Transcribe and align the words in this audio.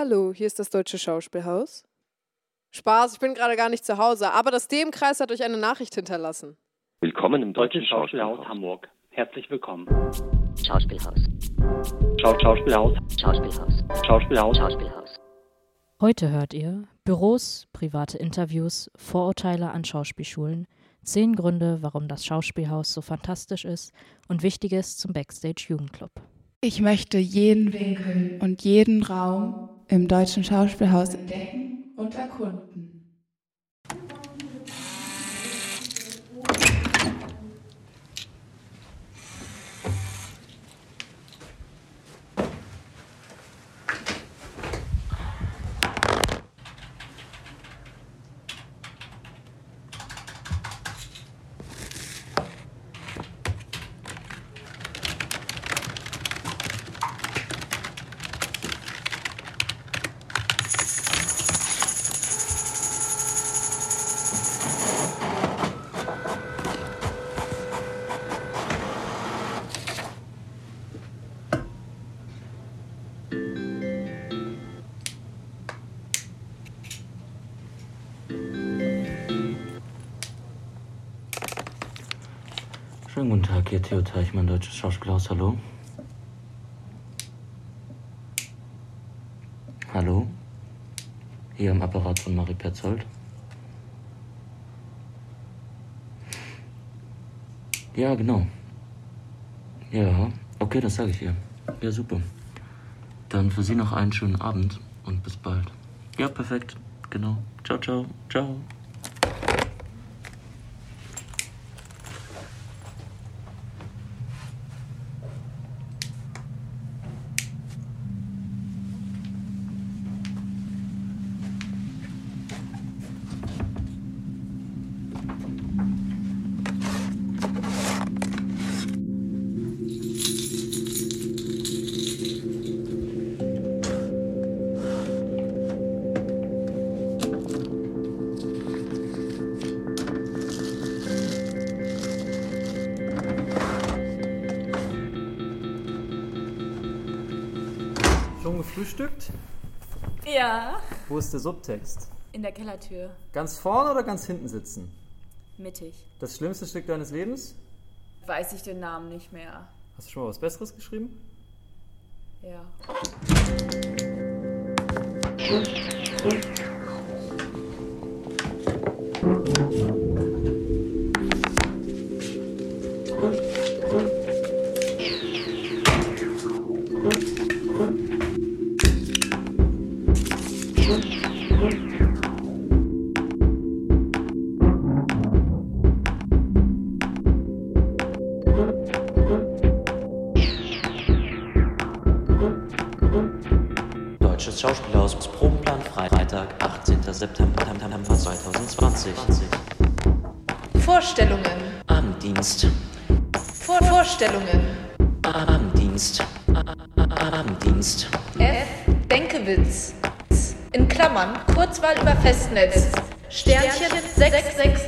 Hallo, 0.00 0.32
hier 0.32 0.46
ist 0.46 0.60
das 0.60 0.70
Deutsche 0.70 0.96
Schauspielhaus. 0.96 1.82
Spaß, 2.70 3.14
ich 3.14 3.18
bin 3.18 3.34
gerade 3.34 3.56
gar 3.56 3.68
nicht 3.68 3.84
zu 3.84 3.98
Hause, 3.98 4.30
aber 4.30 4.52
das 4.52 4.68
DM-Kreis 4.68 5.18
hat 5.18 5.32
euch 5.32 5.42
eine 5.42 5.56
Nachricht 5.56 5.96
hinterlassen. 5.96 6.56
Willkommen 7.00 7.42
im 7.42 7.52
Deutsche 7.52 7.80
Deutschen 7.80 7.88
Schauspielhaus 7.88 8.36
Schauspielhaus. 8.36 8.48
Hamburg. 8.48 8.88
Herzlich 9.10 9.50
willkommen. 9.50 9.88
Schauspielhaus. 10.64 11.18
Schau 12.20 12.38
Schauspielhaus. 12.38 12.96
Schauspielhaus. 13.20 13.84
Schauspielhaus. 14.06 14.56
Schauspielhaus. 14.56 15.16
Heute 16.00 16.30
hört 16.30 16.54
ihr 16.54 16.84
Büros, 17.02 17.66
private 17.72 18.18
Interviews, 18.18 18.92
Vorurteile 18.94 19.72
an 19.72 19.84
Schauspielschulen, 19.84 20.68
zehn 21.02 21.34
Gründe, 21.34 21.78
warum 21.80 22.06
das 22.06 22.24
Schauspielhaus 22.24 22.94
so 22.94 23.00
fantastisch 23.00 23.64
ist 23.64 23.92
und 24.28 24.44
Wichtiges 24.44 24.96
zum 24.96 25.12
Backstage 25.12 25.66
Jugendclub. 25.70 26.12
Ich 26.60 26.80
möchte 26.80 27.18
jeden 27.18 27.72
Winkel 27.72 28.38
und 28.40 28.62
jeden 28.62 29.02
Raum 29.02 29.70
im 29.88 30.06
deutschen 30.06 30.44
Schauspielhaus 30.44 31.14
entdecken 31.14 31.92
und 31.96 32.14
erkunden. 32.14 32.97
Schönen 83.18 83.30
guten 83.30 83.42
Tag, 83.42 83.68
hier 83.68 83.82
Theo 83.82 84.00
Teichmann, 84.00 84.46
Deutsches 84.46 84.76
Schauspielhaus. 84.76 85.28
Hallo. 85.28 85.58
Hallo. 89.92 90.28
Hier 91.56 91.72
am 91.72 91.82
Apparat 91.82 92.20
von 92.20 92.36
Marie 92.36 92.54
Petzold. 92.54 93.04
Ja, 97.96 98.14
genau. 98.14 98.46
Ja, 99.90 100.30
okay, 100.60 100.80
das 100.80 100.94
sage 100.94 101.10
ich 101.10 101.20
ihr. 101.20 101.34
Ja, 101.80 101.90
super. 101.90 102.20
Dann 103.30 103.50
für 103.50 103.64
Sie 103.64 103.74
noch 103.74 103.92
einen 103.92 104.12
schönen 104.12 104.40
Abend 104.40 104.78
und 105.04 105.24
bis 105.24 105.36
bald. 105.36 105.66
Ja, 106.18 106.28
perfekt. 106.28 106.76
Genau. 107.10 107.38
Ciao, 107.64 107.78
ciao, 107.80 108.06
ciao. 108.30 108.60
Gefrühstückt? 148.98 149.30
Ja, 150.26 150.80
Wo 151.08 151.18
ist 151.18 151.32
der 151.32 151.40
Subtext? 151.40 152.08
in 152.32 152.42
der 152.42 152.52
Kellertür. 152.52 153.10
Ganz 153.32 153.58
vorne 153.58 153.90
oder 153.90 154.02
ganz 154.02 154.26
hinten 154.26 154.48
sitzen? 154.48 154.92
Mittig. 155.56 155.94
Das 156.20 156.36
schlimmste 156.36 156.66
Stück 156.66 156.86
deines 156.86 157.10
Lebens? 157.10 157.54
Weiß 158.26 158.52
ich 158.52 158.62
den 158.62 158.80
Namen 158.80 159.08
nicht 159.08 159.32
mehr. 159.32 159.66
Hast 159.96 160.08
du 160.08 160.12
schon 160.12 160.22
mal 160.24 160.28
was 160.28 160.38
Besseres 160.38 160.74
geschrieben? 160.74 161.18
Ja. 162.42 162.64
Schauspielhaus 194.58 195.14
Probenplan 195.14 195.80
Freitag, 195.82 196.48
18. 196.58 197.00
September 197.12 197.64
2020. 197.64 199.12
Vorstellungen. 200.84 201.44
Abenddienst. 201.86 202.66
Vor 203.60 203.78
Vorstellungen. 203.84 204.76
am 205.22 205.72
Dienst. 207.60 208.08
F. 208.40 208.66
Denkewitz. 209.08 209.94
In 210.72 210.88
Klammern. 210.88 211.38
Kurzwahl 211.54 211.96
über 212.00 212.16
Festnetz. 212.16 212.88
Sternchen 213.28 213.92
666. 214.16 214.87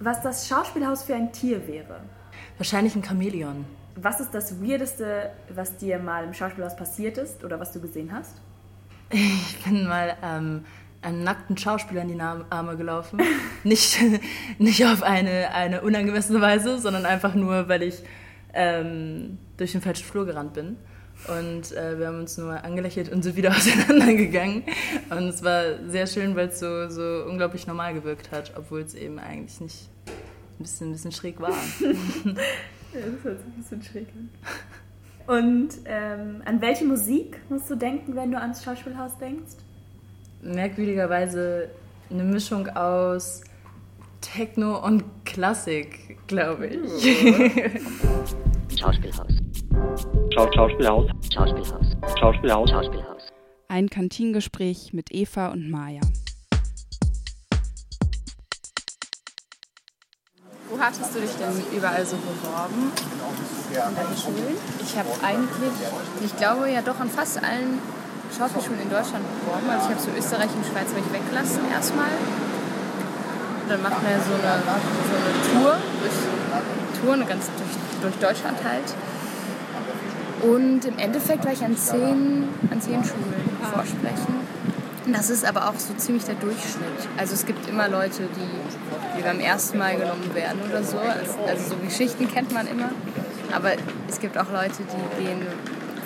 was 0.00 0.22
das 0.22 0.48
Schauspielhaus 0.48 1.02
für 1.04 1.14
ein 1.14 1.32
Tier 1.32 1.66
wäre? 1.66 2.00
Wahrscheinlich 2.58 2.94
ein 2.94 3.04
Chamäleon. 3.04 3.64
Was 3.94 4.20
ist 4.20 4.34
das 4.34 4.60
Weirdeste, 4.62 5.30
was 5.48 5.76
dir 5.76 5.98
mal 5.98 6.24
im 6.24 6.34
Schauspielhaus 6.34 6.76
passiert 6.76 7.16
ist 7.18 7.44
oder 7.44 7.58
was 7.58 7.72
du 7.72 7.80
gesehen 7.80 8.12
hast? 8.12 8.36
Ich 9.10 9.64
bin 9.64 9.86
mal 9.86 10.16
ähm, 10.22 10.64
einem 11.00 11.22
nackten 11.22 11.56
Schauspieler 11.56 12.02
in 12.02 12.08
die 12.08 12.20
Arme 12.20 12.76
gelaufen. 12.76 13.20
nicht, 13.64 13.98
nicht 14.58 14.84
auf 14.84 15.02
eine, 15.02 15.52
eine 15.54 15.80
unangemessene 15.82 16.40
Weise, 16.40 16.78
sondern 16.78 17.06
einfach 17.06 17.34
nur, 17.34 17.68
weil 17.68 17.82
ich 17.82 18.02
ähm, 18.52 19.38
durch 19.56 19.72
den 19.72 19.80
falschen 19.80 20.04
Flur 20.04 20.26
gerannt 20.26 20.54
bin. 20.54 20.76
Und 21.28 21.72
äh, 21.72 21.98
wir 21.98 22.06
haben 22.08 22.20
uns 22.20 22.38
nur 22.38 22.62
angelächelt 22.62 23.10
und 23.10 23.22
sind 23.22 23.36
wieder 23.36 23.50
auseinandergegangen. 23.56 24.64
Und 25.10 25.28
es 25.28 25.42
war 25.42 25.62
sehr 25.88 26.06
schön, 26.06 26.36
weil 26.36 26.48
es 26.48 26.60
so, 26.60 26.88
so 26.88 27.24
unglaublich 27.28 27.66
normal 27.66 27.94
gewirkt 27.94 28.30
hat, 28.30 28.52
obwohl 28.56 28.82
es 28.82 28.94
eben 28.94 29.18
eigentlich 29.18 29.60
nicht 29.60 29.88
ein 30.06 30.62
bisschen, 30.62 30.88
ein 30.88 30.92
bisschen 30.92 31.12
schräg 31.12 31.40
war. 31.40 31.52
Ja, 32.94 33.00
das 33.00 33.24
hört 33.24 33.38
sich 33.40 33.46
ein 33.48 33.60
bisschen 33.60 33.82
schräg 33.82 34.06
an. 34.14 34.30
Und 35.26 35.68
ähm, 35.84 36.40
an 36.46 36.62
welche 36.62 36.84
Musik 36.84 37.36
musst 37.50 37.68
du 37.68 37.74
denken, 37.74 38.16
wenn 38.16 38.30
du 38.30 38.38
ans 38.38 38.62
Schauspielhaus 38.64 39.18
denkst? 39.18 39.56
merkwürdigerweise 40.46 41.68
eine 42.10 42.22
Mischung 42.22 42.68
aus 42.68 43.42
Techno 44.20 44.84
und 44.84 45.04
Klassik, 45.24 46.18
glaube 46.26 46.68
ich. 46.68 47.80
Schauspielhaus. 48.78 49.45
Schauspielhaus. 50.36 51.06
Schauspielhaus. 51.32 51.86
Schauspielhaus. 52.20 52.68
Schauspielhaus. 52.68 53.22
Ein 53.68 53.88
Kantingespräch 53.88 54.92
mit 54.92 55.10
Eva 55.10 55.48
und 55.48 55.70
Maja. 55.70 56.02
Wo 60.68 60.78
hattest 60.78 61.14
du 61.14 61.20
dich 61.20 61.30
denn 61.40 61.56
überall 61.74 62.04
so 62.04 62.16
beworben? 62.16 62.92
Genau. 62.92 63.88
Ich 64.82 64.98
habe 64.98 65.08
eigentlich, 65.24 65.72
ich 66.22 66.36
glaube 66.36 66.70
ja 66.70 66.82
doch 66.82 67.00
an 67.00 67.08
fast 67.08 67.42
allen 67.42 67.78
Schauspielschulen 68.36 68.82
in 68.82 68.90
Deutschland 68.90 69.24
beworben. 69.40 69.70
Also 69.70 69.88
ich 69.88 69.94
habe 69.96 70.00
so 70.04 70.10
Österreich 70.18 70.50
und 70.54 70.66
Schweiz 70.66 70.92
mich 70.92 71.10
weggelassen 71.14 71.60
erstmal. 71.72 72.12
Dann 73.70 73.80
macht 73.80 74.02
man 74.02 74.12
ja 74.12 74.20
so 74.20 74.34
eine, 74.34 74.60
so 74.60 75.16
eine 75.16 75.64
Tour 75.64 75.76
durch 76.02 77.00
Tour, 77.00 77.14
eine 77.14 77.24
ganz 77.24 77.46
durch, 77.56 78.02
durch 78.02 78.16
Deutschland 78.16 78.62
halt. 78.62 78.94
Und 80.42 80.84
im 80.84 80.98
Endeffekt 80.98 81.44
war 81.44 81.52
ich 81.52 81.64
an 81.64 81.76
zehn, 81.76 82.48
an 82.70 82.80
zehn 82.80 83.02
Schulen 83.04 83.34
vorsprechen. 83.72 84.34
Das 85.12 85.30
ist 85.30 85.44
aber 85.44 85.68
auch 85.68 85.78
so 85.78 85.94
ziemlich 85.94 86.24
der 86.24 86.34
Durchschnitt. 86.34 87.08
Also 87.16 87.34
es 87.34 87.46
gibt 87.46 87.68
immer 87.68 87.88
Leute, 87.88 88.22
die, 88.22 89.16
die 89.18 89.22
beim 89.22 89.38
ersten 89.38 89.78
Mal 89.78 89.96
genommen 89.96 90.34
werden 90.34 90.60
oder 90.68 90.82
so. 90.82 90.98
Also 90.98 91.70
so 91.70 91.76
Geschichten 91.76 92.28
kennt 92.28 92.52
man 92.52 92.66
immer. 92.66 92.90
Aber 93.54 93.70
es 94.08 94.18
gibt 94.20 94.36
auch 94.36 94.50
Leute, 94.50 94.82
die 94.82 95.24
gehen 95.24 95.46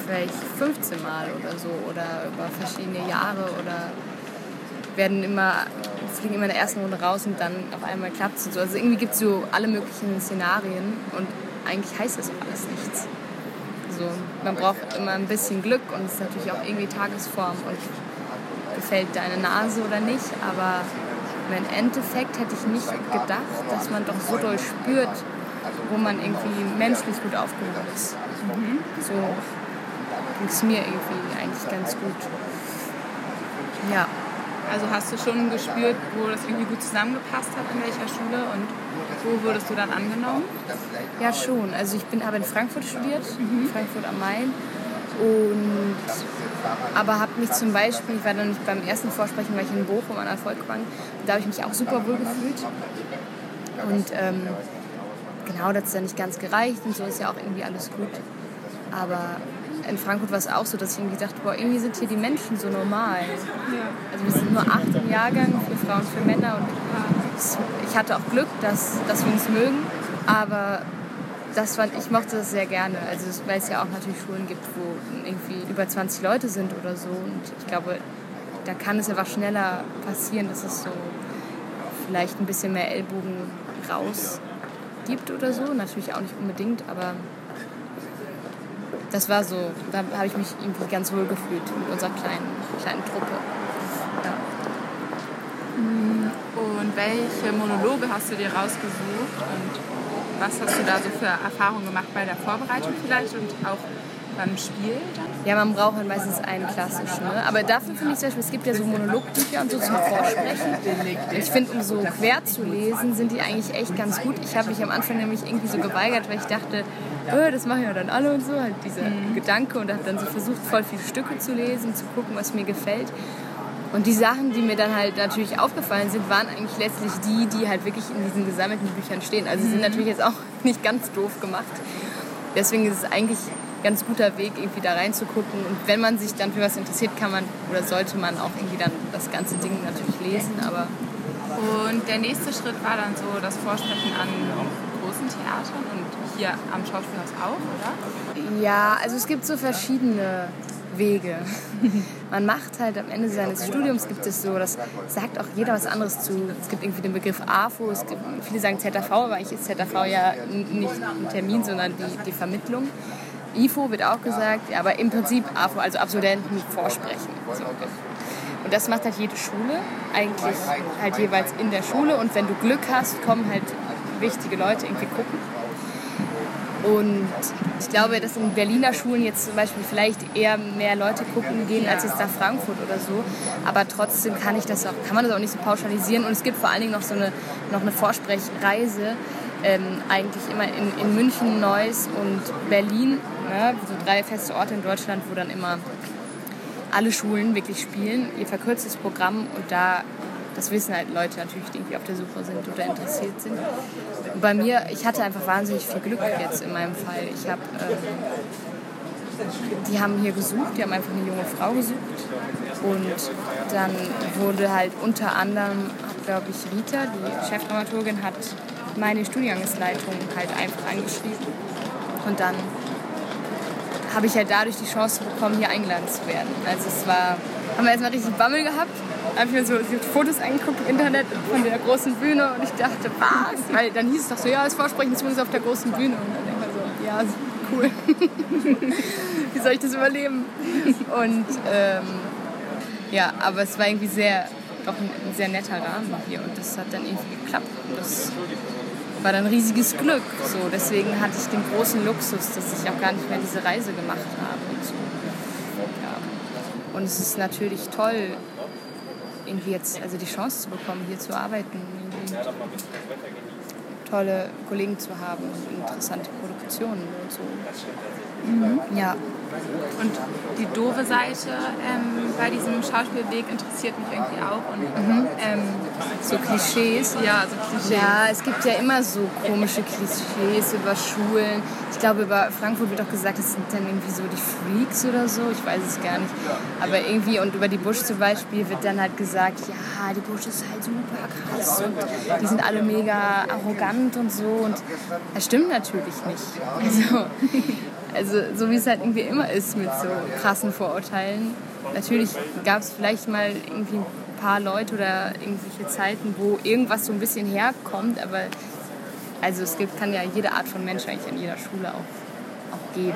vielleicht 0.06 0.34
15 0.58 1.02
Mal 1.02 1.28
oder 1.38 1.58
so 1.58 1.68
oder 1.88 2.26
über 2.32 2.48
verschiedene 2.60 3.08
Jahre 3.08 3.44
oder 3.62 3.90
werden 4.96 5.22
immer, 5.22 5.54
fliegen 6.12 6.34
immer 6.34 6.44
in 6.44 6.50
der 6.50 6.60
ersten 6.60 6.80
Runde 6.80 7.00
raus 7.00 7.24
und 7.24 7.40
dann 7.40 7.52
auf 7.74 7.82
einmal 7.88 8.10
klappt 8.10 8.36
es. 8.36 8.52
So. 8.52 8.60
Also 8.60 8.76
irgendwie 8.76 8.96
gibt 8.96 9.14
es 9.14 9.20
so 9.20 9.44
alle 9.50 9.66
möglichen 9.66 10.20
Szenarien 10.20 10.94
und 11.16 11.26
eigentlich 11.66 11.98
heißt 11.98 12.18
das 12.18 12.28
auch 12.28 12.46
alles 12.46 12.66
nichts. 12.68 13.06
So, 14.00 14.08
man 14.44 14.54
braucht 14.54 14.96
immer 14.96 15.12
ein 15.12 15.26
bisschen 15.26 15.60
Glück 15.60 15.82
und 15.94 16.06
es 16.06 16.14
ist 16.14 16.20
natürlich 16.20 16.50
auch 16.50 16.64
irgendwie 16.64 16.86
Tagesform 16.86 17.56
und 17.68 17.76
gefällt 18.74 19.08
deine 19.14 19.36
Nase 19.36 19.82
oder 19.82 20.00
nicht, 20.00 20.24
aber 20.40 20.80
im 21.54 21.78
Endeffekt 21.78 22.38
hätte 22.38 22.54
ich 22.54 22.66
nicht 22.66 22.88
gedacht, 23.12 23.60
dass 23.68 23.90
man 23.90 24.06
doch 24.06 24.18
so 24.26 24.38
doll 24.38 24.58
spürt, 24.58 25.10
wo 25.90 25.98
man 25.98 26.18
irgendwie 26.18 26.64
menschlich 26.78 27.22
gut 27.22 27.36
aufgehoben 27.36 27.86
ist. 27.94 28.16
Mhm. 28.56 28.78
So 29.02 29.12
ging 29.12 30.48
es 30.48 30.62
mir 30.62 30.78
irgendwie 30.78 31.36
eigentlich 31.38 31.68
ganz 31.68 31.92
gut. 31.92 32.16
Ja. 33.92 34.06
Also 34.72 34.86
hast 34.90 35.12
du 35.12 35.18
schon 35.18 35.50
gespürt, 35.50 35.96
wo 36.16 36.30
das 36.30 36.44
irgendwie 36.44 36.64
gut 36.64 36.82
zusammengepasst 36.82 37.50
hat, 37.58 37.66
in 37.74 37.82
welcher 37.82 38.06
Schule 38.06 38.38
und 38.54 38.66
wo 39.24 39.46
wurdest 39.46 39.68
du 39.68 39.74
dann 39.74 39.90
angenommen? 39.90 40.44
Ja, 41.20 41.32
schon. 41.32 41.74
Also 41.74 41.96
ich 41.96 42.04
bin, 42.04 42.24
habe 42.24 42.36
in 42.36 42.44
Frankfurt 42.44 42.84
studiert, 42.84 43.22
mhm. 43.38 43.68
Frankfurt 43.72 44.06
am 44.06 44.18
Main. 44.18 44.54
Und, 45.20 46.08
aber 46.94 47.20
habe 47.20 47.32
mich 47.38 47.50
zum 47.52 47.72
Beispiel, 47.72 48.16
ich 48.16 48.24
war 48.24 48.32
dann 48.32 48.50
nicht 48.50 48.64
beim 48.64 48.86
ersten 48.86 49.10
Vorsprechen, 49.10 49.54
weil 49.56 49.64
ich 49.64 49.70
in 49.70 49.84
Bochum 49.84 50.16
an 50.16 50.26
der 50.26 50.38
Volkwang, 50.38 50.80
da 51.26 51.32
habe 51.32 51.40
ich 51.40 51.46
mich 51.46 51.62
auch 51.64 51.74
super 51.74 52.06
wohl 52.06 52.16
gefühlt. 52.16 52.64
Und 53.90 54.06
ähm, 54.12 54.48
genau, 55.46 55.72
das 55.72 55.84
ist 55.84 55.94
ja 55.94 56.00
nicht 56.00 56.16
ganz 56.16 56.38
gereicht 56.38 56.80
und 56.84 56.96
so 56.96 57.04
ist 57.04 57.20
ja 57.20 57.30
auch 57.30 57.36
irgendwie 57.36 57.64
alles 57.64 57.90
gut. 57.90 58.08
Aber 58.92 59.36
in 59.90 59.98
Frankfurt 59.98 60.30
war 60.30 60.38
es 60.38 60.48
auch 60.48 60.64
so, 60.64 60.76
dass 60.76 60.92
ich 60.92 60.98
irgendwie 61.00 61.18
dachte, 61.18 61.34
boah, 61.42 61.54
irgendwie 61.54 61.78
sind 61.78 61.96
hier 61.96 62.08
die 62.08 62.16
Menschen 62.16 62.58
so 62.58 62.68
normal. 62.68 63.20
Also 64.12 64.24
wir 64.24 64.32
sind 64.32 64.52
nur 64.52 64.62
acht 64.62 64.94
im 64.94 65.10
Jahrgang 65.10 65.60
für 65.68 65.86
Frauen 65.86 66.00
und 66.00 66.08
für 66.08 66.24
Männer 66.24 66.56
und 66.56 66.68
ich 67.88 67.96
hatte 67.96 68.16
auch 68.16 68.30
Glück, 68.30 68.48
dass, 68.60 68.98
dass 69.08 69.24
wir 69.24 69.32
uns 69.32 69.48
mögen, 69.48 69.78
aber 70.26 70.82
das 71.54 71.76
fand, 71.76 71.92
ich 71.98 72.10
mochte 72.10 72.36
das 72.36 72.50
sehr 72.52 72.66
gerne. 72.66 72.96
Also 73.10 73.26
weil 73.46 73.58
es 73.58 73.68
ja 73.68 73.82
auch 73.82 73.88
natürlich 73.90 74.20
Schulen 74.20 74.46
gibt, 74.46 74.64
wo 74.76 75.26
irgendwie 75.26 75.68
über 75.70 75.88
20 75.88 76.22
Leute 76.22 76.48
sind 76.48 76.72
oder 76.80 76.96
so 76.96 77.08
und 77.08 77.40
ich 77.58 77.66
glaube, 77.66 77.98
da 78.64 78.74
kann 78.74 78.98
es 78.98 79.08
einfach 79.08 79.26
schneller 79.26 79.84
passieren, 80.06 80.48
dass 80.48 80.64
es 80.64 80.84
so 80.84 80.90
vielleicht 82.06 82.38
ein 82.40 82.46
bisschen 82.46 82.72
mehr 82.72 82.90
Ellbogen 82.92 83.50
raus 83.90 84.40
gibt 85.06 85.30
oder 85.30 85.52
so. 85.52 85.72
Natürlich 85.72 86.14
auch 86.14 86.20
nicht 86.20 86.34
unbedingt, 86.38 86.84
aber 86.88 87.14
das 89.10 89.28
war 89.28 89.42
so, 89.44 89.56
da 89.92 89.98
habe 90.16 90.26
ich 90.26 90.36
mich 90.36 90.48
irgendwie 90.60 90.86
ganz 90.90 91.12
wohl 91.12 91.26
gefühlt 91.26 91.64
mit 91.78 91.90
unserer 91.90 92.10
kleinen, 92.10 92.46
kleinen 92.80 93.04
Truppe. 93.04 93.34
Ja. 94.24 94.34
Mm, 95.80 96.30
und 96.56 96.96
welche 96.96 97.52
Monologe 97.56 98.08
hast 98.08 98.30
du 98.30 98.36
dir 98.36 98.52
rausgesucht 98.52 99.36
und 99.38 99.80
was 100.40 100.60
hast 100.60 100.78
du 100.78 100.84
da 100.84 100.96
so 100.96 101.10
für 101.18 101.26
Erfahrungen 101.26 101.86
gemacht 101.86 102.08
bei 102.14 102.24
der 102.24 102.36
Vorbereitung 102.36 102.94
vielleicht 103.04 103.34
und 103.34 103.50
auch 103.66 103.78
beim 104.44 104.56
Spiel 104.56 104.96
dann? 105.14 105.26
Ja, 105.44 105.56
man 105.56 105.74
braucht 105.74 105.96
halt 105.96 106.08
meistens 106.08 106.38
einen 106.38 106.66
klassischen. 106.66 107.24
Ne? 107.24 107.42
Aber 107.46 107.62
dafür 107.62 107.94
finde 107.94 108.12
ich 108.14 108.18
zum 108.18 108.28
Beispiel, 108.28 108.44
es 108.44 108.50
gibt 108.50 108.66
ja 108.66 108.74
so 108.74 108.84
Monologbücher 108.84 109.60
und 109.60 109.70
so 109.70 109.78
zum 109.78 109.94
Vorsprechen. 109.94 110.76
Ich 111.38 111.50
finde, 111.50 111.72
um 111.72 111.82
so 111.82 111.98
quer 111.98 112.44
zu 112.44 112.62
lesen, 112.62 113.14
sind 113.14 113.32
die 113.32 113.40
eigentlich 113.40 113.74
echt 113.74 113.96
ganz 113.96 114.20
gut. 114.20 114.36
Ich 114.42 114.56
habe 114.56 114.68
mich 114.68 114.82
am 114.82 114.90
Anfang 114.90 115.16
nämlich 115.18 115.40
irgendwie 115.44 115.68
so 115.68 115.78
geweigert, 115.78 116.28
weil 116.28 116.38
ich 116.38 116.44
dachte, 116.44 116.84
oh, 117.28 117.50
das 117.50 117.66
machen 117.66 117.82
ja 117.82 117.92
dann 117.92 118.10
alle 118.10 118.34
und 118.34 118.44
so, 118.44 118.52
halt 118.52 118.74
dieser 118.84 119.02
mhm. 119.02 119.34
Gedanke 119.34 119.78
und 119.78 119.90
habe 119.90 120.02
dann 120.04 120.18
so 120.18 120.26
versucht, 120.26 120.58
voll 120.68 120.84
viele 120.84 121.02
Stücke 121.02 121.38
zu 121.38 121.54
lesen, 121.54 121.94
zu 121.94 122.04
gucken, 122.14 122.34
was 122.34 122.54
mir 122.54 122.64
gefällt. 122.64 123.12
Und 123.92 124.06
die 124.06 124.12
Sachen, 124.12 124.52
die 124.52 124.62
mir 124.62 124.76
dann 124.76 124.94
halt 124.94 125.16
natürlich 125.16 125.58
aufgefallen 125.58 126.10
sind, 126.10 126.28
waren 126.30 126.46
eigentlich 126.48 126.78
letztlich 126.78 127.12
die, 127.26 127.46
die 127.46 127.68
halt 127.68 127.84
wirklich 127.84 128.04
in 128.14 128.24
diesen 128.24 128.46
gesammelten 128.46 128.86
Büchern 128.88 129.20
stehen. 129.20 129.48
Also 129.48 129.64
sie 129.64 129.70
sind 129.70 129.78
mhm. 129.78 129.84
natürlich 129.88 130.06
jetzt 130.06 130.22
auch 130.22 130.32
nicht 130.62 130.82
ganz 130.82 131.10
doof 131.12 131.40
gemacht. 131.40 131.64
Deswegen 132.54 132.86
ist 132.86 133.04
es 133.04 133.12
eigentlich 133.12 133.38
ganz 133.82 134.04
guter 134.04 134.36
Weg, 134.38 134.52
irgendwie 134.56 134.80
da 134.80 134.94
reinzugucken. 134.94 135.60
Und 135.66 135.76
wenn 135.86 136.00
man 136.00 136.18
sich 136.18 136.34
dann 136.34 136.52
für 136.52 136.60
was 136.60 136.76
interessiert, 136.76 137.16
kann 137.16 137.30
man 137.30 137.44
oder 137.70 137.82
sollte 137.82 138.16
man 138.18 138.38
auch 138.38 138.50
irgendwie 138.56 138.76
dann 138.76 138.92
das 139.12 139.30
ganze 139.30 139.56
Ding 139.56 139.72
natürlich 139.84 140.32
lesen. 140.32 140.54
Aber 140.66 140.86
und 141.90 142.06
der 142.08 142.18
nächste 142.18 142.52
Schritt 142.52 142.82
war 142.84 142.96
dann 142.96 143.14
so 143.16 143.40
das 143.40 143.56
Vorsprechen 143.56 144.12
an 144.18 144.28
großen 145.02 145.28
Theatern 145.28 145.84
und 145.92 146.38
hier 146.38 146.50
am 146.72 146.80
Schauspielhaus 146.80 147.32
auch, 147.42 147.58
oder? 147.58 148.62
Ja, 148.62 148.96
also 149.02 149.16
es 149.16 149.26
gibt 149.26 149.44
so 149.44 149.56
verschiedene 149.56 150.48
Wege. 150.96 151.36
Man 152.30 152.46
macht 152.46 152.78
halt 152.78 152.98
am 152.98 153.10
Ende 153.10 153.28
seines 153.28 153.66
Studiums 153.66 154.06
gibt 154.08 154.24
es 154.26 154.42
so, 154.42 154.58
das 154.58 154.78
sagt 155.08 155.38
auch 155.38 155.46
jeder 155.56 155.74
was 155.74 155.86
anderes 155.86 156.20
zu. 156.20 156.32
Es 156.60 156.68
gibt 156.68 156.82
irgendwie 156.82 157.02
den 157.02 157.12
Begriff 157.12 157.40
AFO, 157.46 157.90
es 157.90 158.06
gibt, 158.06 158.22
viele 158.44 158.60
sagen 158.60 158.78
ZAV, 158.78 159.10
aber 159.10 159.34
eigentlich 159.34 159.52
ist 159.52 159.64
ZAV 159.64 160.06
ja 160.06 160.34
nicht 160.72 160.92
ein 160.92 161.28
Termin, 161.30 161.64
sondern 161.64 161.94
die, 161.96 162.24
die 162.26 162.32
Vermittlung. 162.32 162.88
IFO 163.56 163.90
wird 163.90 164.02
auch 164.02 164.20
gesagt, 164.22 164.74
aber 164.76 164.98
im 164.98 165.10
Prinzip 165.10 165.44
AFO, 165.54 165.78
also 165.80 165.98
Absolventen 165.98 166.62
vorsprechen. 166.70 167.30
So. 167.52 167.64
Und 168.64 168.72
das 168.72 168.88
macht 168.88 169.04
halt 169.04 169.14
jede 169.18 169.36
Schule, 169.36 169.78
eigentlich 170.14 170.56
halt 171.00 171.18
jeweils 171.18 171.52
in 171.58 171.70
der 171.70 171.82
Schule. 171.82 172.16
Und 172.16 172.34
wenn 172.34 172.46
du 172.46 172.54
Glück 172.54 172.80
hast, 172.90 173.22
kommen 173.22 173.46
halt 173.50 173.62
wichtige 174.20 174.56
Leute 174.56 174.86
irgendwie 174.86 175.06
gucken. 175.06 175.38
Und 176.82 177.28
ich 177.78 177.88
glaube, 177.90 178.20
dass 178.20 178.36
in 178.36 178.54
Berliner 178.54 178.94
Schulen 178.94 179.22
jetzt 179.22 179.46
zum 179.46 179.54
Beispiel 179.54 179.82
vielleicht 179.82 180.18
eher 180.34 180.56
mehr 180.56 180.96
Leute 180.96 181.24
gucken 181.34 181.68
gehen 181.68 181.86
als 181.88 182.04
jetzt 182.04 182.18
nach 182.18 182.28
Frankfurt 182.28 182.76
oder 182.86 182.98
so. 182.98 183.22
Aber 183.66 183.86
trotzdem 183.86 184.38
kann 184.38 184.56
ich 184.56 184.64
das 184.64 184.86
auch, 184.86 184.94
kann 185.06 185.14
man 185.14 185.24
das 185.24 185.34
auch 185.34 185.38
nicht 185.38 185.52
so 185.52 185.58
pauschalisieren. 185.58 186.24
Und 186.24 186.32
es 186.32 186.42
gibt 186.42 186.56
vor 186.56 186.70
allen 186.70 186.80
Dingen 186.80 186.92
noch 186.92 187.02
so 187.02 187.14
eine, 187.14 187.32
noch 187.70 187.82
eine 187.82 187.92
Vorsprechreise, 187.92 189.16
ähm, 189.64 190.02
eigentlich 190.08 190.42
immer 190.50 190.64
in, 190.64 190.98
in 191.00 191.14
München, 191.14 191.60
Neuss 191.60 192.08
und 192.20 192.42
Berlin. 192.68 193.18
Ne? 193.48 193.74
So 193.86 193.94
drei 194.04 194.22
feste 194.22 194.54
Orte 194.54 194.74
in 194.74 194.82
Deutschland, 194.82 195.22
wo 195.28 195.34
dann 195.34 195.50
immer 195.50 195.78
alle 196.90 197.12
Schulen 197.12 197.54
wirklich 197.54 197.80
spielen, 197.80 198.28
ihr 198.38 198.46
verkürztes 198.46 198.96
Programm 198.96 199.46
und 199.54 199.70
da 199.70 200.02
das 200.54 200.70
wissen 200.70 200.94
halt 200.94 201.12
Leute 201.14 201.38
natürlich, 201.38 201.70
die 201.70 201.78
irgendwie 201.78 201.96
auf 201.96 202.04
der 202.04 202.16
Suche 202.16 202.44
sind 202.44 202.66
oder 202.68 202.84
interessiert 202.84 203.40
sind. 203.40 203.58
Und 204.34 204.40
bei 204.40 204.52
mir, 204.52 204.82
ich 204.90 205.06
hatte 205.06 205.22
einfach 205.22 205.46
wahnsinnig 205.46 205.86
viel 205.86 206.00
Glück 206.00 206.20
jetzt 206.40 206.62
in 206.62 206.72
meinem 206.72 206.94
Fall. 206.94 207.22
Ich 207.32 207.48
habe, 207.48 207.62
ähm, 207.80 207.96
die 209.90 210.00
haben 210.00 210.18
hier 210.20 210.32
gesucht, 210.32 210.76
die 210.76 210.82
haben 210.82 210.92
einfach 210.92 211.12
eine 211.12 211.26
junge 211.26 211.44
Frau 211.44 211.72
gesucht 211.72 211.98
und 212.82 213.30
dann 213.72 213.90
wurde 214.38 214.70
halt 214.72 214.92
unter 215.00 215.34
anderem, 215.36 215.90
glaube 216.26 216.46
ich, 216.50 216.56
Rita, 216.76 217.06
die 217.06 217.48
Chefdramaturgin, 217.48 218.22
hat 218.22 218.34
meine 218.96 219.24
Studiengangsleitung 219.24 220.14
halt 220.36 220.50
einfach 220.50 220.90
angeschrieben 220.90 221.46
und 222.26 222.40
dann 222.40 222.54
habe 224.14 224.26
ich 224.26 224.34
halt 224.34 224.50
dadurch 224.50 224.76
die 224.76 224.90
Chance 224.90 225.20
bekommen, 225.22 225.56
hier 225.58 225.68
eingeladen 225.68 226.08
zu 226.08 226.26
werden. 226.26 226.48
Also 226.66 226.88
es 226.88 227.06
war, 227.06 227.36
haben 227.76 227.84
wir 227.84 227.90
erstmal 227.90 228.10
richtig 228.10 228.34
Bammel 228.34 228.64
gehabt 228.64 228.90
ich 229.44 229.52
mir 229.52 229.64
so 229.64 229.74
Fotos 230.12 230.40
angeguckt 230.40 230.80
im 230.80 230.96
Internet 230.96 231.26
von 231.50 231.62
der 231.62 231.78
großen 231.78 232.14
Bühne 232.16 232.52
und 232.54 232.64
ich 232.64 232.70
dachte, 232.70 233.10
was? 233.18 233.60
Weil 233.72 233.90
dann 233.90 234.10
hieß 234.10 234.22
es 234.22 234.28
doch 234.28 234.38
so, 234.38 234.48
ja, 234.48 234.64
das 234.64 234.74
Vorsprechen 234.74 235.12
ist 235.12 235.20
übrigens 235.20 235.40
auf 235.40 235.50
der 235.50 235.60
großen 235.60 235.92
Bühne. 235.92 236.16
Und 236.16 236.34
dann 236.34 236.44
denkt 236.44 236.60
man 236.60 236.68
so, 236.72 237.06
ja, 237.06 237.22
cool. 237.72 237.90
Wie 239.54 239.58
soll 239.58 239.72
ich 239.72 239.78
das 239.78 239.94
überleben? 239.94 240.44
Und 240.84 241.46
ähm, 241.72 242.02
ja, 243.10 243.32
aber 243.40 243.62
es 243.62 243.78
war 243.78 243.88
irgendwie 243.88 244.08
sehr, 244.08 244.48
doch 244.84 244.94
ein, 244.94 245.10
ein, 245.26 245.34
sehr 245.36 245.48
netter 245.48 245.74
Rahmen 245.74 246.14
hier 246.28 246.40
und 246.42 246.56
das 246.56 246.78
hat 246.78 246.86
dann 246.92 247.04
irgendwie 247.04 247.36
geklappt. 247.42 247.68
Und 247.88 247.98
das 247.98 248.32
war 249.22 249.32
dann 249.32 249.46
riesiges 249.46 249.96
Glück. 249.96 250.22
So, 250.44 250.58
deswegen 250.72 251.20
hatte 251.20 251.34
ich 251.38 251.46
den 251.48 251.62
großen 251.74 252.04
Luxus, 252.04 252.52
dass 252.54 252.82
ich 252.82 252.90
auch 252.90 253.00
gar 253.00 253.12
nicht 253.12 253.28
mehr 253.28 253.38
diese 253.38 253.64
Reise 253.64 253.92
gemacht 253.92 254.18
habe. 254.40 254.60
Und, 254.70 254.84
so. 254.84 254.94
ja. 256.02 256.96
und 256.96 257.04
es 257.04 257.20
ist 257.20 257.38
natürlich 257.38 257.88
toll, 257.88 258.36
irgendwie 259.46 259.72
jetzt 259.72 260.00
also 260.02 260.16
die 260.16 260.26
Chance 260.26 260.62
zu 260.62 260.70
bekommen, 260.70 261.04
hier 261.08 261.18
zu 261.18 261.36
arbeiten. 261.36 261.80
tolle 264.08 264.50
Kollegen 264.68 264.98
zu 264.98 265.10
haben 265.18 265.44
und 265.44 265.80
interessante 265.80 266.30
Produktionen 266.40 267.06
und 267.22 267.32
so. 267.32 267.40
Mhm. 268.46 268.96
Ja. 268.96 269.16
Und 270.00 270.12
die 270.58 270.66
doofe 270.74 271.04
Seite 271.04 271.48
ähm, 271.84 272.32
bei 272.38 272.50
diesem 272.50 272.74
Schauspielweg 272.82 273.44
interessiert 273.50 273.94
mich 273.98 274.08
irgendwie 274.12 274.42
auch. 274.42 274.62
Und, 274.72 274.80
Mhm. 274.80 275.26
ähm, 275.40 275.62
So 276.22 276.36
Klischees. 276.36 277.16
Ja, 277.24 277.44
so 277.48 277.56
Klischees. 277.70 277.90
Ja, 277.90 278.26
es 278.30 278.42
gibt 278.42 278.64
ja 278.64 278.74
immer 278.74 279.02
so 279.02 279.20
komische 279.46 279.82
Klischees 279.82 280.72
über 280.74 280.94
Schulen. 280.94 281.62
Ich 281.90 281.98
glaube, 281.98 282.22
über 282.22 282.48
Frankfurt 282.50 282.90
wird 282.90 283.00
auch 283.02 283.10
gesagt, 283.10 283.38
es 283.38 283.52
sind 283.52 283.64
dann 283.72 283.84
irgendwie 283.86 284.10
so 284.10 284.22
die 284.22 284.36
Freaks 284.36 285.04
oder 285.04 285.28
so. 285.28 285.42
Ich 285.52 285.64
weiß 285.64 285.80
es 285.88 286.02
gar 286.02 286.18
nicht. 286.18 286.30
Aber 286.80 286.98
irgendwie, 287.00 287.38
und 287.40 287.54
über 287.54 287.68
die 287.68 287.76
Busch 287.78 287.98
zum 288.02 288.18
Beispiel 288.18 288.68
wird 288.68 288.84
dann 288.84 289.00
halt 289.00 289.16
gesagt, 289.16 289.60
ja, 289.68 290.14
die 290.14 290.20
Busch 290.20 290.46
ist 290.46 290.64
halt 290.70 290.82
super 290.84 291.28
krass 291.56 291.82
und 291.82 291.94
die 292.40 292.46
sind 292.46 292.64
alle 292.66 292.82
mega 292.82 293.44
arrogant 293.50 294.16
und 294.16 294.32
so. 294.32 294.44
Und 294.44 294.76
das 295.34 295.44
stimmt 295.44 295.68
natürlich 295.68 296.14
nicht. 296.26 296.44
Also, 296.82 297.26
also 298.14 298.42
so 298.54 298.70
wie 298.70 298.76
es 298.76 298.86
halt 298.86 299.00
irgendwie 299.00 299.20
immer 299.20 299.50
ist 299.50 299.76
mit 299.76 299.90
so 300.02 300.08
krassen 300.40 300.72
Vorurteilen. 300.72 301.54
Natürlich 301.94 302.30
gab 302.64 302.80
es 302.80 302.90
vielleicht 302.90 303.28
mal 303.28 303.52
irgendwie 303.68 303.96
ein 303.96 304.06
paar 304.40 304.60
Leute 304.60 304.94
oder 304.94 305.32
irgendwelche 305.40 305.88
Zeiten, 305.88 306.34
wo 306.38 306.58
irgendwas 306.62 307.06
so 307.06 307.12
ein 307.12 307.18
bisschen 307.18 307.46
herkommt, 307.46 308.22
aber 308.22 308.40
also 309.40 309.62
es 309.62 309.78
gibt, 309.78 309.98
kann 309.98 310.12
ja 310.12 310.20
jede 310.34 310.52
Art 310.52 310.68
von 310.68 310.84
Mensch 310.84 311.06
eigentlich 311.08 311.32
an 311.32 311.38
jeder 311.38 311.56
Schule 311.56 311.88
auch, 311.88 312.74
auch 312.74 312.94
geben. 312.94 313.14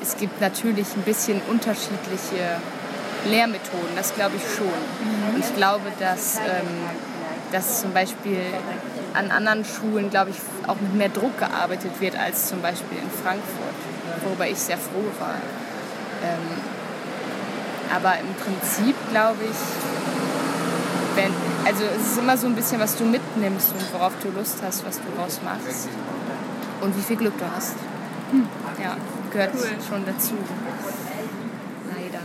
Es 0.00 0.16
gibt 0.16 0.40
natürlich 0.40 0.86
ein 0.96 1.02
bisschen 1.02 1.40
unterschiedliche 1.48 2.60
Lehrmethoden, 3.26 3.96
das 3.96 4.14
glaube 4.14 4.36
ich 4.36 4.42
schon. 4.56 5.34
Und 5.34 5.40
ich 5.40 5.54
glaube, 5.56 5.84
dass, 5.98 6.36
ähm, 6.36 6.66
dass 7.50 7.80
zum 7.80 7.92
Beispiel 7.92 8.40
an 9.14 9.30
anderen 9.30 9.64
Schulen, 9.64 10.10
glaube 10.10 10.30
ich, 10.30 10.36
auch 10.68 10.76
mit 10.80 10.94
mehr 10.94 11.08
Druck 11.08 11.36
gearbeitet 11.38 12.00
wird 12.00 12.16
als 12.16 12.48
zum 12.48 12.62
Beispiel 12.62 12.98
in 12.98 13.10
Frankfurt, 13.10 13.74
worüber 14.24 14.46
ich 14.46 14.58
sehr 14.58 14.78
froh 14.78 15.04
war. 15.18 15.34
Ähm, 16.24 16.38
aber 17.94 18.18
im 18.18 18.34
Prinzip 18.34 18.94
glaube 19.10 19.44
ich, 19.44 19.56
wenn, 21.16 21.32
also 21.66 21.84
es 21.96 22.12
ist 22.12 22.18
immer 22.18 22.36
so 22.36 22.46
ein 22.46 22.54
bisschen, 22.54 22.78
was 22.80 22.96
du 22.96 23.04
mitnimmst 23.04 23.72
und 23.72 23.92
worauf 23.94 24.12
du 24.22 24.28
Lust 24.30 24.56
hast, 24.62 24.84
was 24.86 24.98
du 24.98 25.04
draus 25.16 25.40
machst. 25.44 25.88
Und 26.80 26.96
wie 26.96 27.02
viel 27.02 27.16
Glück 27.16 27.36
du 27.38 27.44
hast. 27.56 27.74
Ja, 28.82 28.96
gehört 29.32 29.52
Cool. 29.54 29.76
schon 29.88 30.04
dazu. 30.06 30.34
Leider. 31.88 32.20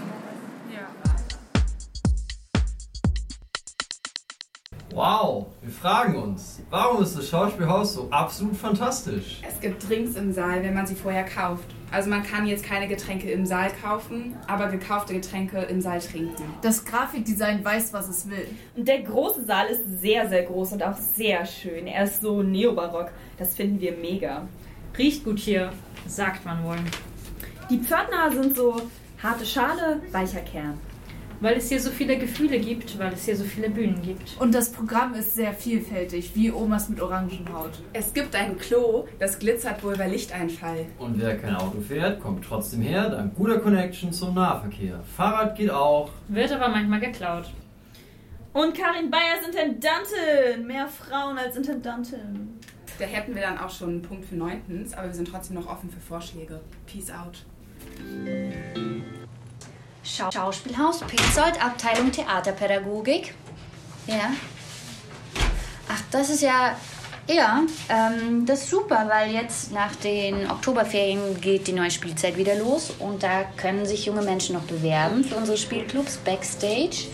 Wow, 4.94 5.48
wir 5.62 5.72
fragen 5.74 6.16
uns, 6.22 6.60
warum 6.70 7.02
ist 7.02 7.18
das 7.18 7.28
Schauspielhaus 7.30 7.94
so 7.96 8.08
absolut 8.12 8.56
fantastisch? 8.56 9.42
Es 9.48 9.60
gibt 9.60 9.90
Drinks 9.90 10.16
im 10.16 10.32
Saal, 10.32 10.62
wenn 10.62 10.76
man 10.76 10.86
sie 10.86 10.94
vorher 10.96 11.24
kauft. 11.26 11.66
Also 11.94 12.10
man 12.10 12.24
kann 12.24 12.48
jetzt 12.48 12.66
keine 12.66 12.88
Getränke 12.88 13.30
im 13.30 13.46
Saal 13.46 13.70
kaufen, 13.80 14.36
aber 14.48 14.68
gekaufte 14.70 15.14
Getränke 15.14 15.60
im 15.60 15.80
Saal 15.80 16.00
trinken. 16.00 16.44
Das 16.64 16.84
Grafikdesign 16.86 17.64
weiß, 17.64 17.94
was 17.94 18.10
es 18.10 18.28
will. 18.28 18.48
Und 18.76 18.88
der 18.88 19.04
große 19.04 19.46
Saal 19.46 19.68
ist 19.68 20.02
sehr, 20.02 20.28
sehr 20.28 20.42
groß 20.42 20.74
und 20.74 20.82
auch 20.82 20.98
sehr 20.98 21.46
schön. 21.46 21.86
Er 21.86 22.06
ist 22.06 22.22
so 22.22 22.42
neobarock. 22.42 23.12
Das 23.38 23.56
finden 23.56 23.80
wir 23.80 23.92
mega. 23.92 24.48
Riecht 24.98 25.24
gut 25.24 25.38
hier, 25.38 25.72
sagt 26.08 26.44
man 26.46 26.64
wohl. 26.64 26.80
Die 27.70 27.78
Pförtner 27.78 28.32
sind 28.32 28.58
so 28.58 28.82
harte 29.22 29.46
Schale, 29.46 30.02
weicher 30.12 30.42
Kern. 30.42 30.80
Weil 31.44 31.58
es 31.58 31.68
hier 31.68 31.82
so 31.82 31.92
viele 31.92 32.18
Gefühle 32.18 32.58
gibt, 32.58 32.98
weil 32.98 33.12
es 33.12 33.26
hier 33.26 33.36
so 33.36 33.44
viele 33.44 33.70
Bühnen 33.70 34.02
gibt. 34.02 34.40
Und 34.40 34.56
das 34.56 34.72
Programm 34.72 35.14
ist 35.14 35.36
sehr 35.36 35.52
vielfältig, 35.54 36.32
wie 36.36 36.50
Omas 36.50 36.88
mit 36.88 37.02
Orangenhaut. 37.02 37.72
Es 37.92 38.14
gibt 38.14 38.34
ein 38.34 38.58
Klo, 38.58 39.10
das 39.20 39.40
glitzert 39.40 39.84
wohl 39.84 39.98
bei 39.98 40.08
Lichteinfall. 40.08 40.86
Und 41.00 41.20
wer 41.20 41.38
kein 41.38 41.58
Auto 41.58 41.82
fährt, 41.82 42.22
kommt 42.22 42.46
trotzdem 42.46 42.82
her, 42.82 43.10
dank 43.10 43.36
guter 43.36 43.60
Connection 43.60 44.14
zum 44.14 44.36
Nahverkehr. 44.36 45.02
Fahrrad 45.18 45.58
geht 45.58 45.70
auch. 45.70 46.12
Wird 46.30 46.50
aber 46.54 46.70
manchmal 46.70 47.02
geklaut. 47.02 47.52
Und 48.54 48.74
Karin 48.74 49.12
Bayer 49.12 49.42
ist 49.42 49.48
Intendantin. 49.48 50.66
Mehr 50.66 50.88
Frauen 50.88 51.38
als 51.38 51.58
Intendantin. 51.58 52.58
Da 53.00 53.04
hätten 53.04 53.36
wir 53.36 53.42
dann 53.42 53.58
auch 53.58 53.70
schon 53.70 53.90
einen 53.90 54.02
Punkt 54.02 54.24
für 54.24 54.36
neuntens, 54.36 54.94
aber 54.94 55.08
wir 55.08 55.14
sind 55.14 55.28
trotzdem 55.28 55.58
noch 55.58 55.68
offen 55.68 55.90
für 55.90 56.00
Vorschläge. 56.00 56.62
Peace 56.86 57.12
out. 57.12 57.44
Schau 60.04 60.30
Schauspielhaus 60.30 61.00
Petzold, 61.00 61.64
Abteilung 61.64 62.12
Theaterpädagogik. 62.12 63.34
Ja. 64.06 64.32
Ach, 65.88 66.02
das 66.12 66.30
ist 66.30 66.42
ja. 66.42 66.76
Ja, 67.28 67.62
ähm, 67.88 68.46
das 68.46 68.64
ist 68.64 68.70
super, 68.70 69.10
weil 69.10 69.32
jetzt 69.34 69.72
nach 69.72 69.96
den 69.96 70.52
Oktoberferien 70.52 71.40
geht 71.40 71.68
die 71.68 71.72
neue 71.72 71.90
Spielzeit 71.90 72.36
wieder 72.36 72.56
los 72.56 72.94
und 73.00 73.24
da 73.24 73.46
können 73.56 73.86
sich 73.86 74.06
junge 74.06 74.24
Menschen 74.24 74.56
noch 74.56 74.64
bewerben 74.64 75.24
für 75.24 75.36
unsere 75.36 75.58
Spielclubs 75.58 76.18
Backstage. 76.18 77.08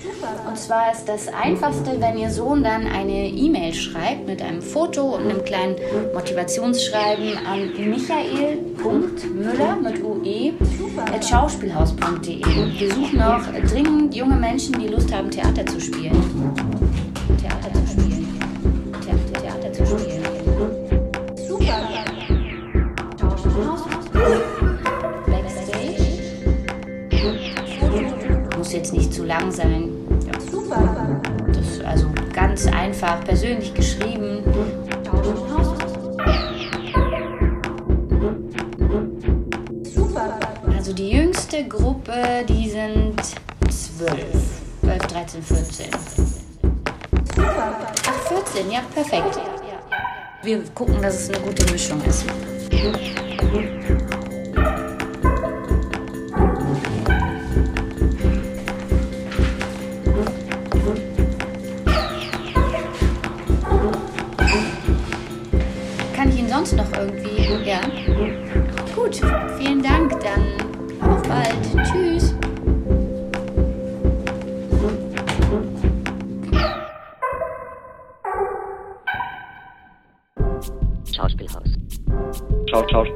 Und 0.47 0.57
zwar 0.57 0.91
ist 0.91 1.05
das 1.05 1.27
Einfachste, 1.27 2.01
wenn 2.01 2.17
Ihr 2.17 2.31
Sohn 2.31 2.63
dann 2.63 2.87
eine 2.87 3.27
E-Mail 3.27 3.71
schreibt 3.75 4.25
mit 4.25 4.41
einem 4.41 4.63
Foto 4.63 5.15
und 5.15 5.25
einem 5.29 5.45
kleinen 5.45 5.75
Motivationsschreiben 6.15 7.37
an 7.45 7.71
michael.müller 7.77 9.75
mit 9.75 10.03
UE 10.03 10.53
at 11.13 11.23
schauspielhaus.de. 11.23 12.79
Wir 12.79 12.93
suchen 12.95 13.21
auch 13.21 13.43
dringend 13.69 14.15
junge 14.15 14.37
Menschen, 14.37 14.79
die 14.79 14.87
Lust 14.87 15.13
haben, 15.13 15.29
Theater 15.29 15.67
zu 15.67 15.79
spielen. 15.79 16.38
12. 43.99 44.15
13, 44.81 45.41
14. 45.43 45.89
Ach, 47.37 48.21
14, 48.29 48.71
ja, 48.71 48.81
perfekt. 48.93 49.37
Wir 50.41 50.63
gucken, 50.73 51.01
dass 51.01 51.23
es 51.23 51.29
eine 51.29 51.39
gute 51.39 51.69
Mischung 51.69 52.01
ist. 52.05 52.23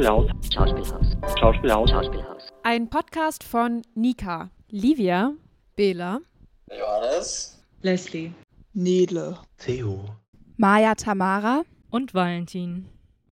Schauspielhaus. 0.03 0.29
Schauspielhaus. 0.53 1.39
Schauspielhaus. 1.39 1.89
Schauspielhaus. 1.89 2.43
Ein 2.63 2.89
Podcast 2.89 3.41
von 3.41 3.83
Nika, 3.95 4.49
Livia, 4.69 5.31
Bela, 5.77 6.19
Johannes. 6.69 7.63
Leslie. 7.81 8.33
Nele. 8.73 9.37
Theo. 9.57 10.03
Maja 10.57 10.95
Tamara. 10.95 11.61
Und 11.89 12.13
Valentin. 12.13 12.89